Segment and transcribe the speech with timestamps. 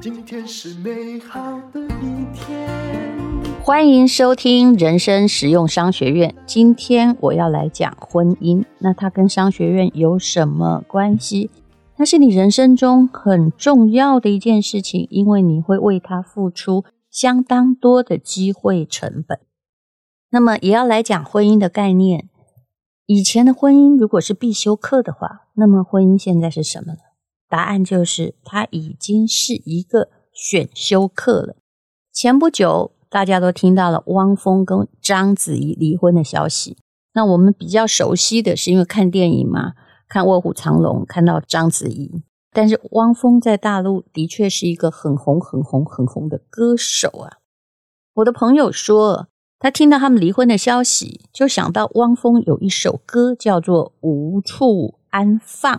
[0.00, 2.68] 今天是美好的一天。
[3.60, 6.34] 欢迎收听人生实用商学院。
[6.46, 11.50] 今天我要来讲婚姻，那它跟商学院有什么关系？
[11.96, 19.40] 它是你人生中很重要的一件事情，因为你会为它付出相当多的机会成本。
[20.30, 22.28] 那么也要来讲婚姻的概念。
[23.12, 26.98] 以前的婚姻如果是必修课的话，那么婚姻现在是什么呢？
[27.46, 31.56] 答案就是它已经是一个选修课了。
[32.10, 32.92] 前不久。
[33.12, 36.78] 大家都听到了汪峰跟章子怡离婚的消息。
[37.12, 39.74] 那我们比较熟悉的是因为看电影嘛，
[40.08, 42.22] 看《卧虎藏龙》看到章子怡。
[42.52, 47.36] 但是汪峰在大陆的确是一个很红、很红、很红的歌手啊。
[48.14, 49.28] 我的朋友说，
[49.62, 55.72] 他听到他们离婚的消息，就想到汪峰有一首歌叫做《无处安放》。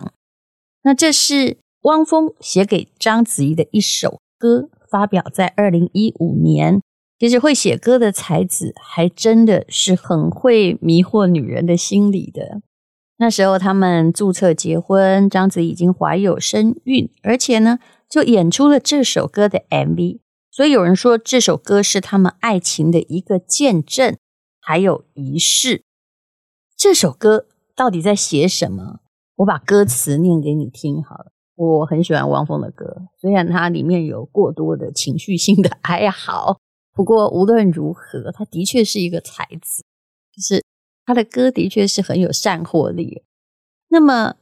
[0.84, 6.80] 那这是汪峰写给章子怡的一首歌，发表在二零一五年。
[7.18, 12.62] 其实会写歌的才子，还真的是很会迷惑女人的心理的。
[13.18, 20.20] 那时候他们注册结婚，章子怡已经怀有身孕，而且呢，就演出了这首歌的 MV。
[20.54, 24.16] 所以有人说这首歌是他们爱情的一个见证，
[24.60, 25.82] 还有仪式。
[26.76, 29.00] 这首歌到底在写什么？
[29.34, 31.32] 我把歌词念给你听好了。
[31.56, 36.60] 我很喜欢汪峰的歌，虽然它里面有过多的情绪性的哀嚎。
[36.92, 39.82] 不过无论如何，他的确是一个才子，
[40.32, 40.62] 就是
[41.04, 43.24] 他的歌的确是很有煽惑力。
[43.88, 44.36] 那么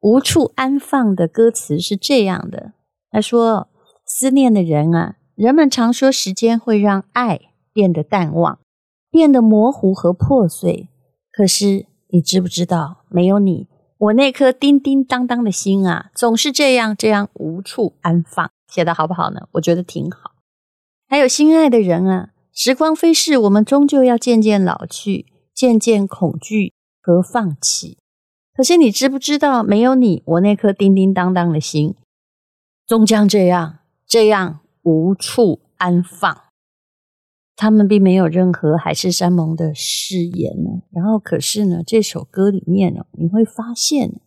[0.00, 2.74] 无处安放的歌词是这样的：
[3.10, 3.70] 他说，
[4.04, 7.40] 思念的人啊，人们常说时间会让爱
[7.72, 8.58] 变得淡忘，
[9.10, 10.88] 变得模糊和破碎。
[11.32, 13.66] 可是你知不知道，没有你，
[13.98, 18.50] 我那颗叮叮当当的心啊，总是这样这样无处安放。
[18.68, 19.48] 写得好不好呢？
[19.52, 20.32] 我觉得挺好。
[21.08, 27.98] 还有心爱的人啊，时光飞逝，我们终究要渐渐老去，渐渐恐惧和放弃。
[28.56, 31.96] 可是你知不知道，没有你，我那颗叮叮当当的心，
[32.86, 36.44] 终将这样这样无处安放。
[37.56, 40.70] 他们并没有任何海誓山盟的誓言呢。
[40.92, 44.20] 然后，可是呢，这首歌里面呢，你会发现，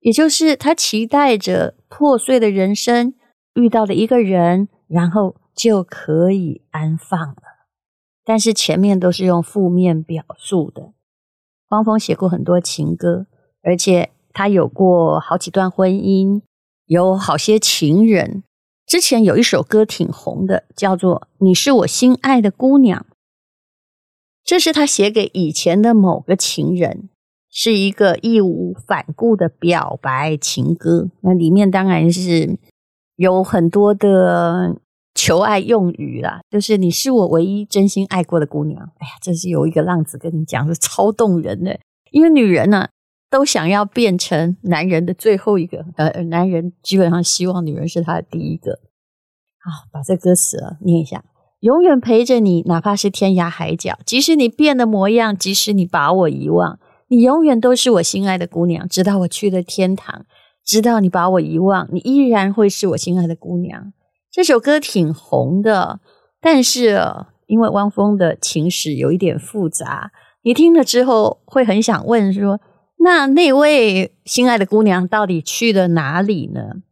[0.00, 3.14] 也就是他期待着破碎的人生
[3.54, 5.36] 遇到了一个人，然后。
[5.58, 7.42] 就可以安放了，
[8.24, 10.92] 但是前面都是用负面表述的。
[11.70, 13.26] 汪峰写过很多情歌，
[13.64, 16.42] 而且他有过好几段婚姻，
[16.86, 18.44] 有好些情人。
[18.88, 23.04] 之前有一首歌挺红的，叫做《你是我心爱的姑娘》，
[24.42, 27.10] 这是他写给以前的某个情人，
[27.50, 31.10] 是一个义无反顾的表白情歌。
[31.20, 32.58] 那里面当然是
[33.16, 34.80] 有很多的。
[35.14, 38.80] 求爱用语啦，就是你是我唯一真心爱过的姑娘。
[38.98, 41.76] 哎呀，这是有一个浪子跟你讲，是超动人的。
[42.12, 42.88] 因为女人呢，
[43.30, 48.80] 都想要变成男人的最后一个，呃，男人基本上希望女人是他的第一个。
[49.60, 51.24] 好，把这歌词念一下：
[51.60, 56.78] 永远陪着你，哪怕是天涯海角，即使你变了模样，即使你把我遗忘，
[57.08, 58.88] 你永远都是我心爱的姑娘。
[58.88, 60.24] 直到我去了天堂，
[60.64, 63.92] 直到你把我遗忘，你依然会是我心爱的姑娘。
[64.30, 66.00] 这首歌挺红的，
[66.40, 67.02] 但是
[67.46, 70.12] 因为汪峰的情史有一点复杂，
[70.42, 72.60] 你听了之后会很想问说：
[72.98, 76.82] 那那位心爱的姑娘到底去了哪里呢？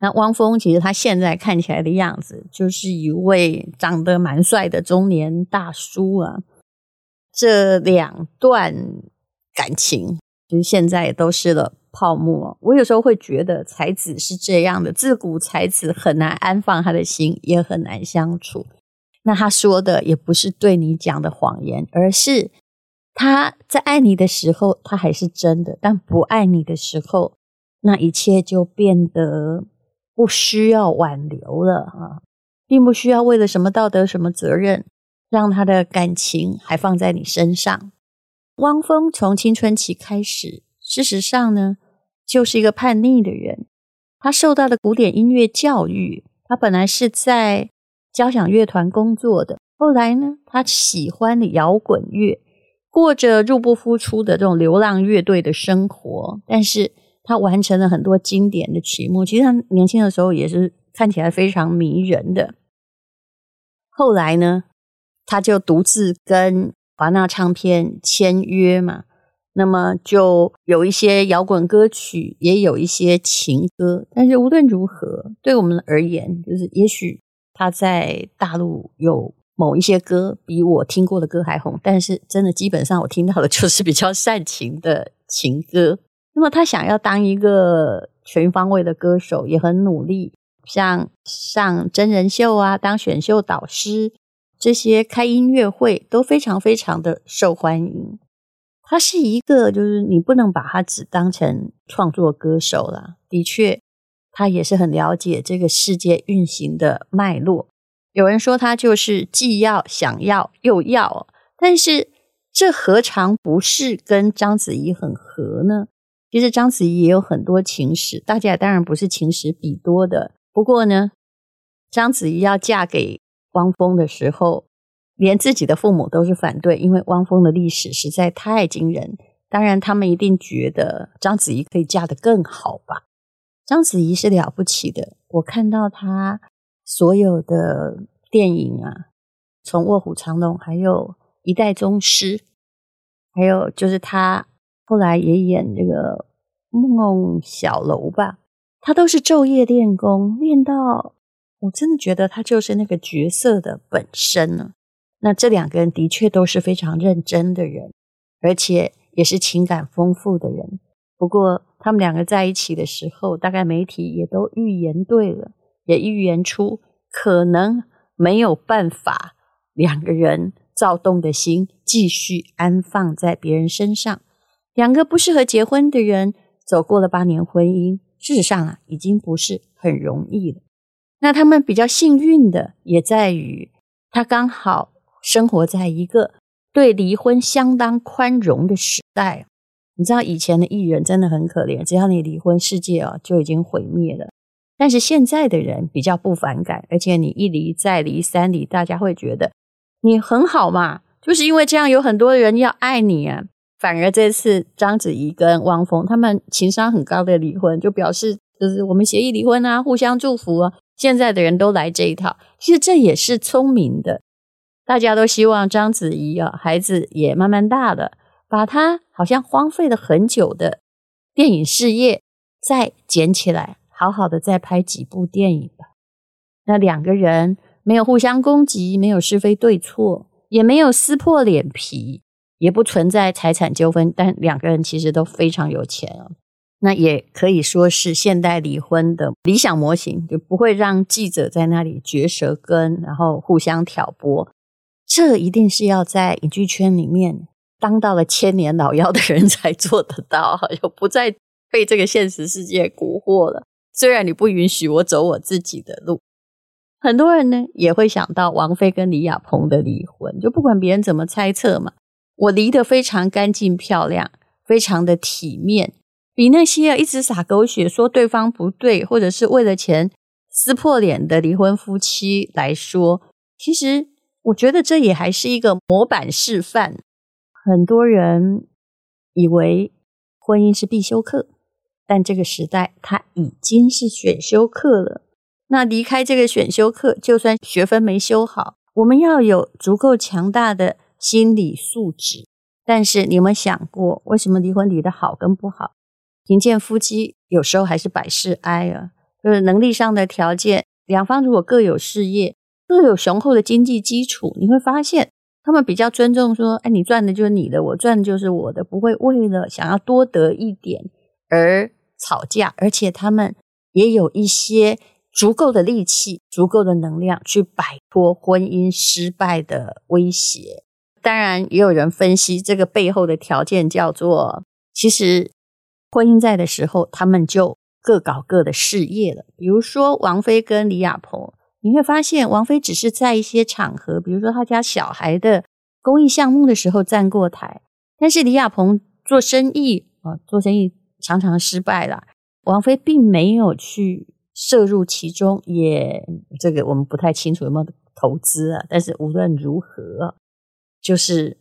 [0.00, 6.38] 那汪峰其实他现在看起来的样子，就是一位长得蛮帅的中年大叔啊。
[7.32, 8.74] 这两段
[9.54, 10.18] 感情，
[10.48, 11.74] 就是现在也都是了。
[11.94, 18.66] 泡沫，我有时候会觉得才子是这样的，自古才子很难安放他的心，也很难相处。
[19.24, 22.50] 那他说的也不是对你讲的谎言，而是
[23.14, 27.36] 他在爱你的时候，他还是真的；但不爱你的时候，
[27.80, 29.64] 那一切就变得
[30.14, 32.22] 不需要挽留了啊，
[32.66, 34.84] 并不需要为了什么道德、什么责任，
[35.30, 37.92] 让他的感情还放在你身上。
[38.56, 41.76] 汪峰从青春期开始，事实上呢，
[42.26, 43.66] 就是一个叛逆的人，
[44.18, 46.24] 他受到了古典音乐教育。
[46.44, 47.70] 他本来是在
[48.12, 52.38] 交响乐团工作的，后来呢，他喜欢摇滚乐，
[52.92, 56.40] 过着入不敷出的这种流浪乐队的生活。
[56.46, 56.92] 但是
[57.24, 62.54] 他完成了很多经典的曲目，其实他年轻的时候也是看起来非常迷人的。
[63.88, 64.64] 后来呢，
[65.24, 69.04] 他就独自跟华纳唱片签约嘛。
[69.54, 74.06] 那么就有一些摇滚歌曲，也有一些情歌。
[74.10, 77.20] 但是无论如何，对我们而言，就是也许
[77.52, 85.98] 他在大陆有某一些歌比我听过的歌还红，但是真的基本上我听到的就是比较煽情的情歌。
[86.34, 90.32] 那么他想要当一个全方位的歌手，也很努力，
[90.64, 94.12] 像上真人秀啊，当选秀导师，
[94.58, 98.18] 这些开音乐会都非常非常的受欢迎。
[98.84, 103.16] 他是一个，就是你不能把他只当成创作歌手了。
[103.28, 103.80] 的确，
[104.30, 107.68] 他也是很了解这个世界运行的脉络。
[108.12, 111.26] 有人说他就是既要想要又要，
[111.56, 112.08] 但是
[112.52, 115.86] 这何尝不是跟章子怡很合呢？
[116.30, 120.32] 其实章子怡也有很多情史，大家当然不是情史比多的。
[120.52, 121.10] 不过呢，
[121.90, 123.20] 章子怡要嫁给
[123.52, 124.66] 汪峰的时候，
[125.14, 129.16] 连自己的父母都是反对，因为汪峰的历史实在太惊人。
[129.48, 133.04] 当然，他们一定觉得章子怡可以嫁得更好吧？
[133.66, 136.40] 章子怡是了不起的，我看到她
[136.94, 139.06] 所有的电影啊，
[139.62, 142.36] 从《卧虎藏龙》，还有《一代宗师》，
[143.32, 144.46] 还有就是他。
[144.84, 146.26] 后来也演这个
[146.68, 148.40] 孟小楼吧，
[148.82, 151.14] 他都是昼夜练功，练到
[151.60, 154.74] 我真的觉得他就是那个角色的本身呢。
[155.20, 157.90] 那这两个人的确都是非常认真的人，
[158.42, 160.78] 而且也是情感丰富的人。
[161.16, 165.52] 不过他们两个在一起的时候，大概媒体也都预言对了，
[165.84, 166.80] 也预言出
[167.10, 167.84] 可能
[168.16, 169.34] 没有办法
[169.72, 174.20] 两个人躁动的心继续安放在别人身上。
[174.74, 176.34] 两个不适合结婚的人
[176.66, 180.60] 走过了八年婚姻，事实上啊，已经不是很容易了。
[181.20, 183.70] 那他们比较幸运的，也在于
[184.10, 184.92] 他刚好
[185.22, 186.32] 生活在一个
[186.72, 189.46] 对离婚相当宽容的时代。
[189.94, 194.30] 你知道以前的艺人真的很可怜，只要你离婚，世界啊就已经毁灭了。
[194.76, 199.52] 但是现在的人比较不反感，而且你一离再离三离，大家会觉得
[200.00, 203.44] 你很好嘛，就是因为这样，有很多人要爱你啊。
[203.78, 210.72] 反而这次章子怡跟汪峰他们情商很高的离婚，就表示就是我们协议离婚啊，互相祝福啊。
[210.96, 214.20] 现在的人都来这一套，其实这也是聪明的。
[214.84, 218.12] 大家都希望章子怡啊，孩子也慢慢大了，
[218.48, 220.78] 把她好像荒废了很久的
[221.34, 222.22] 电影事业
[222.60, 225.94] 再捡起来，好好的再拍几部电影吧。
[226.64, 232.22] 那两个人没有互相攻击，没有是非对错，也没有撕破脸皮。
[232.58, 236.30] 也不存在财产纠纷，但两个人其实都非常有钱啊，
[236.78, 244.48] 那也可以说是现代离婚的理想模型，就不会让记者在那里嚼舌根，然后互相挑拨。
[245.04, 247.48] 这一定是要在影剧圈里面
[247.80, 251.34] 当到了千年老妖的人才做得到，就不再
[251.68, 253.64] 被这个现实世界蛊惑了。
[253.92, 256.20] 虽然你不允许我走我自己的路，
[256.98, 261.92] 很多人呢也会想到王菲跟李亚鹏的离婚，就不管别人怎么猜测嘛。
[262.36, 264.30] 我离得非常干净漂亮，
[264.64, 265.92] 非常的体面，
[266.34, 270.10] 比那些一直撒狗血说对方不对，或者是为了钱
[270.50, 273.20] 撕破脸的离婚夫妻来说，
[273.58, 274.08] 其实
[274.42, 276.96] 我觉得这也还是一个模板示范。
[277.64, 278.66] 很多人
[279.34, 279.92] 以为
[280.38, 281.48] 婚姻是必修课，
[282.12, 285.22] 但这个时代它已经是选修课了。
[285.68, 290.96] 那离开这个选修课，就算学分没修好，我们要有足够强大的。
[291.18, 292.48] 心理素质，
[292.84, 295.92] 但是你有没有想过，为什么离婚离得好跟不好？
[296.44, 299.12] 贫贱夫妻有时候还是百事哀啊。
[299.40, 302.56] 就是能力上的条件，两方如果各有事业，
[302.88, 305.30] 各有雄厚的经济基础，你会发现
[305.62, 311.08] 他们比较尊重说：“哎，你赚的就是你的，我赚的就是我的，不会为了想要多得一点
[311.48, 311.88] 而
[312.22, 313.54] 吵架。”而且他们
[313.92, 314.98] 也有一些
[315.32, 320.84] 足够的力气、足够的能量去摆脱婚姻失败的威胁。
[321.20, 325.52] 当然，也有人分析这个背后的条件叫做，其实
[326.10, 329.44] 婚姻在的时候，他们就各搞各的事业了。
[329.56, 335.64] 比如说王菲跟李亚鹏，你会发现王菲只是在一些场合，比如说他家小孩的
[336.02, 337.82] 公益项目的时候站过台，
[338.18, 342.24] 但是李亚鹏做生意啊，做生意常常失败了，
[342.64, 346.22] 王菲并没有去涉入其中，也
[346.60, 348.84] 这个我们不太清楚有没有投资啊。
[348.90, 350.34] 但是无论如何。
[351.04, 351.58] 就是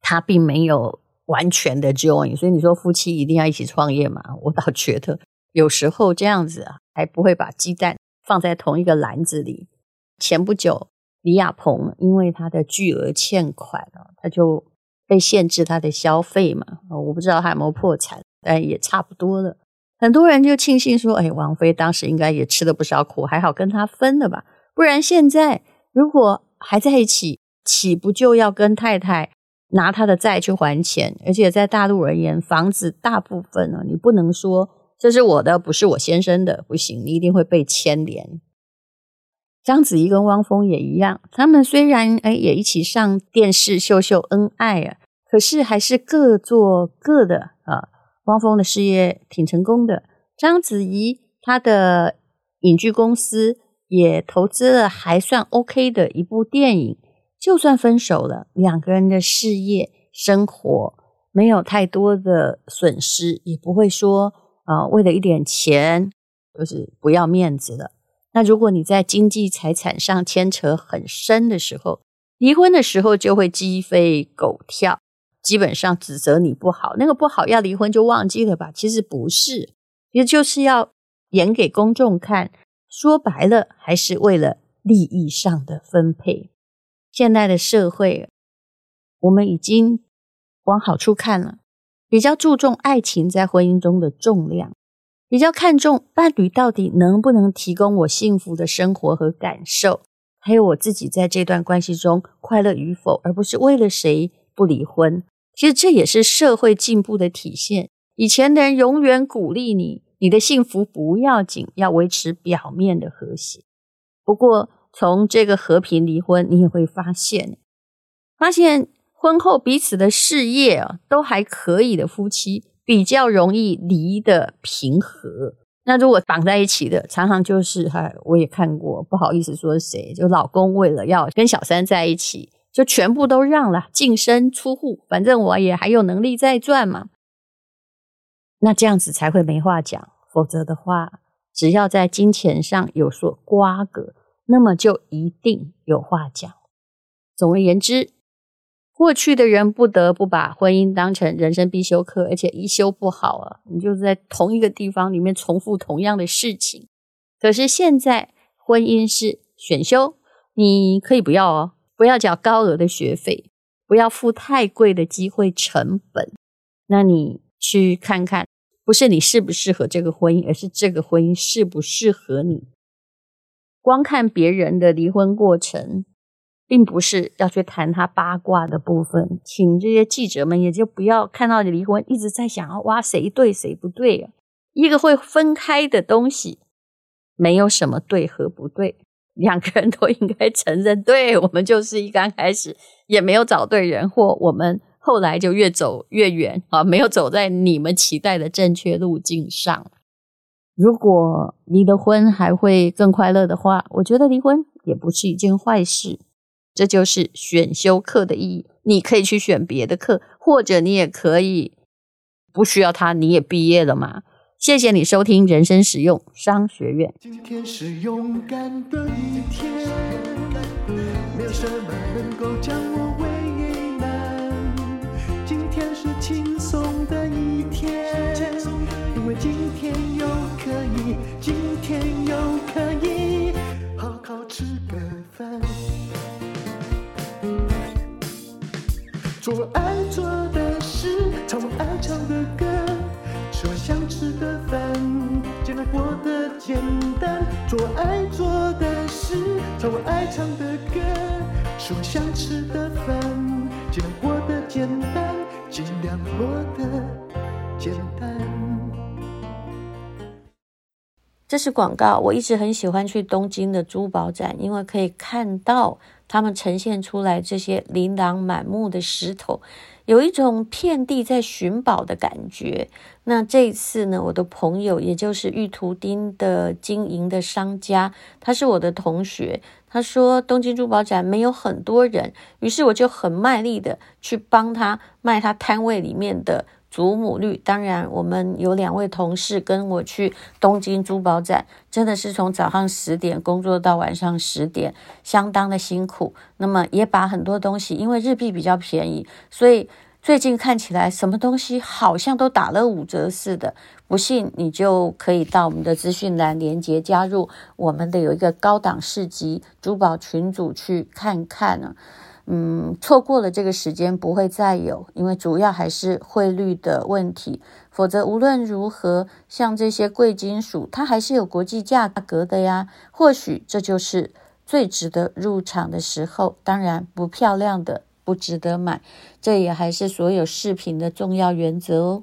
[0.00, 4.22] 他并没有完全的 join，所以你说夫妻一定要一起创业嘛？
[4.42, 5.18] 我倒觉得
[5.50, 9.66] 有时候这样子啊，还不会把鸡蛋放在同一个篮子里。
[10.20, 10.86] 前不久，
[11.20, 14.64] 李亚鹏因为他的巨额欠款啊，他就
[15.06, 16.66] 被限制他的消费嘛。
[16.90, 19.56] 我不知道他有没有破产，但也差不多了。
[19.98, 24.44] 很多人就庆幸说：“哎，王菲当时应该也吃了不少苦，还好跟他分了吧？
[24.74, 29.30] 不然现在如果还在一起，岂不就要跟太太
[29.70, 31.16] 拿他的债去还钱？
[31.24, 38.40] 而且在大陆而言，房子大部分呢，你不能说这是我的，不是我先生的，不行，你一定会被牵连。”
[39.66, 47.88] 章子怡跟汪峰也一样，他们虽然哎也一起上电视秀秀恩爱啊，可是还是各做各的啊。
[48.26, 50.04] 汪峰的事业挺成功的，
[50.38, 52.14] 章子怡她的
[52.60, 53.58] 影剧公司
[53.88, 56.98] 也投资了还算 OK 的一部电影。
[57.40, 60.94] 就算分手了，两个人的事业生活
[61.32, 64.32] 没有太多的损失，也不会说
[64.64, 66.12] 啊为了一点钱
[66.56, 67.90] 就是不要面子了。
[68.36, 72.02] 那如果你在经济财产上牵扯很深的时候，
[72.36, 75.00] 离婚的时候就会鸡飞狗跳，
[75.42, 78.70] 基本上指责你不好，那个不好要离婚就忘记了吧？
[78.70, 79.72] 其实不是，
[80.10, 80.90] 也就是要
[81.30, 82.52] 演给公众看。
[82.90, 86.50] 说白了，还是为了利益上的分配。
[87.10, 88.28] 现在的社会，
[89.20, 90.04] 我们已经
[90.64, 91.60] 往好处看了，
[92.06, 94.72] 比较注重爱情在婚姻中的重量。
[95.28, 100.02] 比较看重伴侣到底能不能提供我幸福的生活和感受，
[100.38, 105.24] 还有我自己在这段关系中快乐与否，而不是为了谁不离婚。
[105.54, 107.88] 其实这也是社会进步的体现。
[108.14, 113.64] 以前的人永远鼓励你，你的幸福不要紧，要维持表面的和谐。
[114.24, 117.58] 不过从这个和平离婚，你也会发现，
[118.38, 125.54] 发现婚后彼此的事业啊都还可以的夫妻，比较容易离的平和。
[125.84, 137.10] 那如果绑在一起的，常常就是，哈，我也看过，不好意思说谁，就老公为了要跟小三在一起，就全部都让了，净身出户，反正我也还有能力再赚嘛。
[138.60, 141.20] 那这样子才会没话讲，否则的话，
[141.52, 144.14] 只要在金钱上有所瓜葛，
[144.46, 146.50] 那么就一定有话讲。
[147.36, 148.15] 总而言之。
[148.96, 156.88] 过去的人不得不把婚姻当成人生必修课，而且一修不好啊，你就在同一个地方里面重复同样的事情。
[157.38, 160.16] 可是现在婚姻是选修，
[160.54, 163.50] 你可以不要哦，不要缴高额的学费，
[163.86, 166.32] 不要付太贵的机会成本。
[166.86, 168.48] 那你去看看，
[168.82, 172.68] 不是你适不适合这个婚姻，而是这个婚姻适不适合你。
[173.82, 176.06] 光看别人的离婚过程。
[176.66, 184.30] 并不是要去谈他八卦的部分，请这些记者们也就不要看到你离婚一直在想要挖谁对谁不对啊。
[184.72, 186.58] 一个会分开的东西，
[187.36, 188.96] 没有什么对和不对，
[189.34, 199.86] 两个人都应该承认，对，我们就是一刚开始也没有找对人，或我们后来就越走越远啊，没有走在你们期待的正确路径上。
[200.74, 206.18] 如果离了婚还会更快乐的话，我觉得离婚也不是一件坏事。
[206.76, 208.66] 这就是选修课的意义。
[208.82, 211.72] 你可以去选别的课，或者你也可以
[212.52, 214.22] 不需要它，你也毕业了嘛。
[214.58, 217.12] 谢谢你收听人生实用商学院。
[217.18, 219.72] 今天是勇敢的一天，
[221.36, 222.95] 没有什么能够将我
[248.06, 249.34] 爱做的事，
[249.80, 251.00] 唱我爱唱的歌，
[251.76, 253.20] 吃我想吃的饭，
[253.90, 255.34] 尽量过得简单，
[255.68, 256.46] 尽量过
[256.78, 257.02] 得
[257.76, 258.40] 简单。
[261.48, 262.18] 这是广告。
[262.18, 265.98] 我一直很喜欢去东京的珠宝展，因为可以看到。
[266.28, 269.62] 他们呈现出来这些琳琅满目的石头，
[270.06, 272.88] 有一种遍地在寻宝的感觉。
[273.24, 279.60] 那这一次呢，我的朋友，也就是玉图钉的经营的商家，他是我的同学。
[279.88, 286.64] 他说东京珠宝展没有很多人，于是我就很卖力的去帮他卖他摊位里面的。
[286.96, 296.32] 祖母绿，当然，我们有两位同事跟我去东京珠宝展，真的是从早上十点工作到晚上十点，相当的辛苦。
[296.56, 299.90] 那么也把很多东西，因为日币比较便宜，所以
[300.22, 303.74] 最近看起来什么东西好像都打了五折似的。
[304.08, 311.94] 不信你就可以到我们的资讯栏连接加入我们的有一个高档市集珠宝群组去看看呢。
[312.48, 317.60] 嗯，错过了这个时间不会再有，因为主要还是汇率的问题。
[317.90, 322.88] 否则无论如何，像这些贵金属，它还是有国际价格的呀。
[323.10, 324.30] 或许这就是
[324.64, 326.56] 最值得入场的时候。
[326.62, 329.00] 当然，不漂亮的不值得买，
[329.40, 332.22] 这也还是所有饰品的重要原则哦。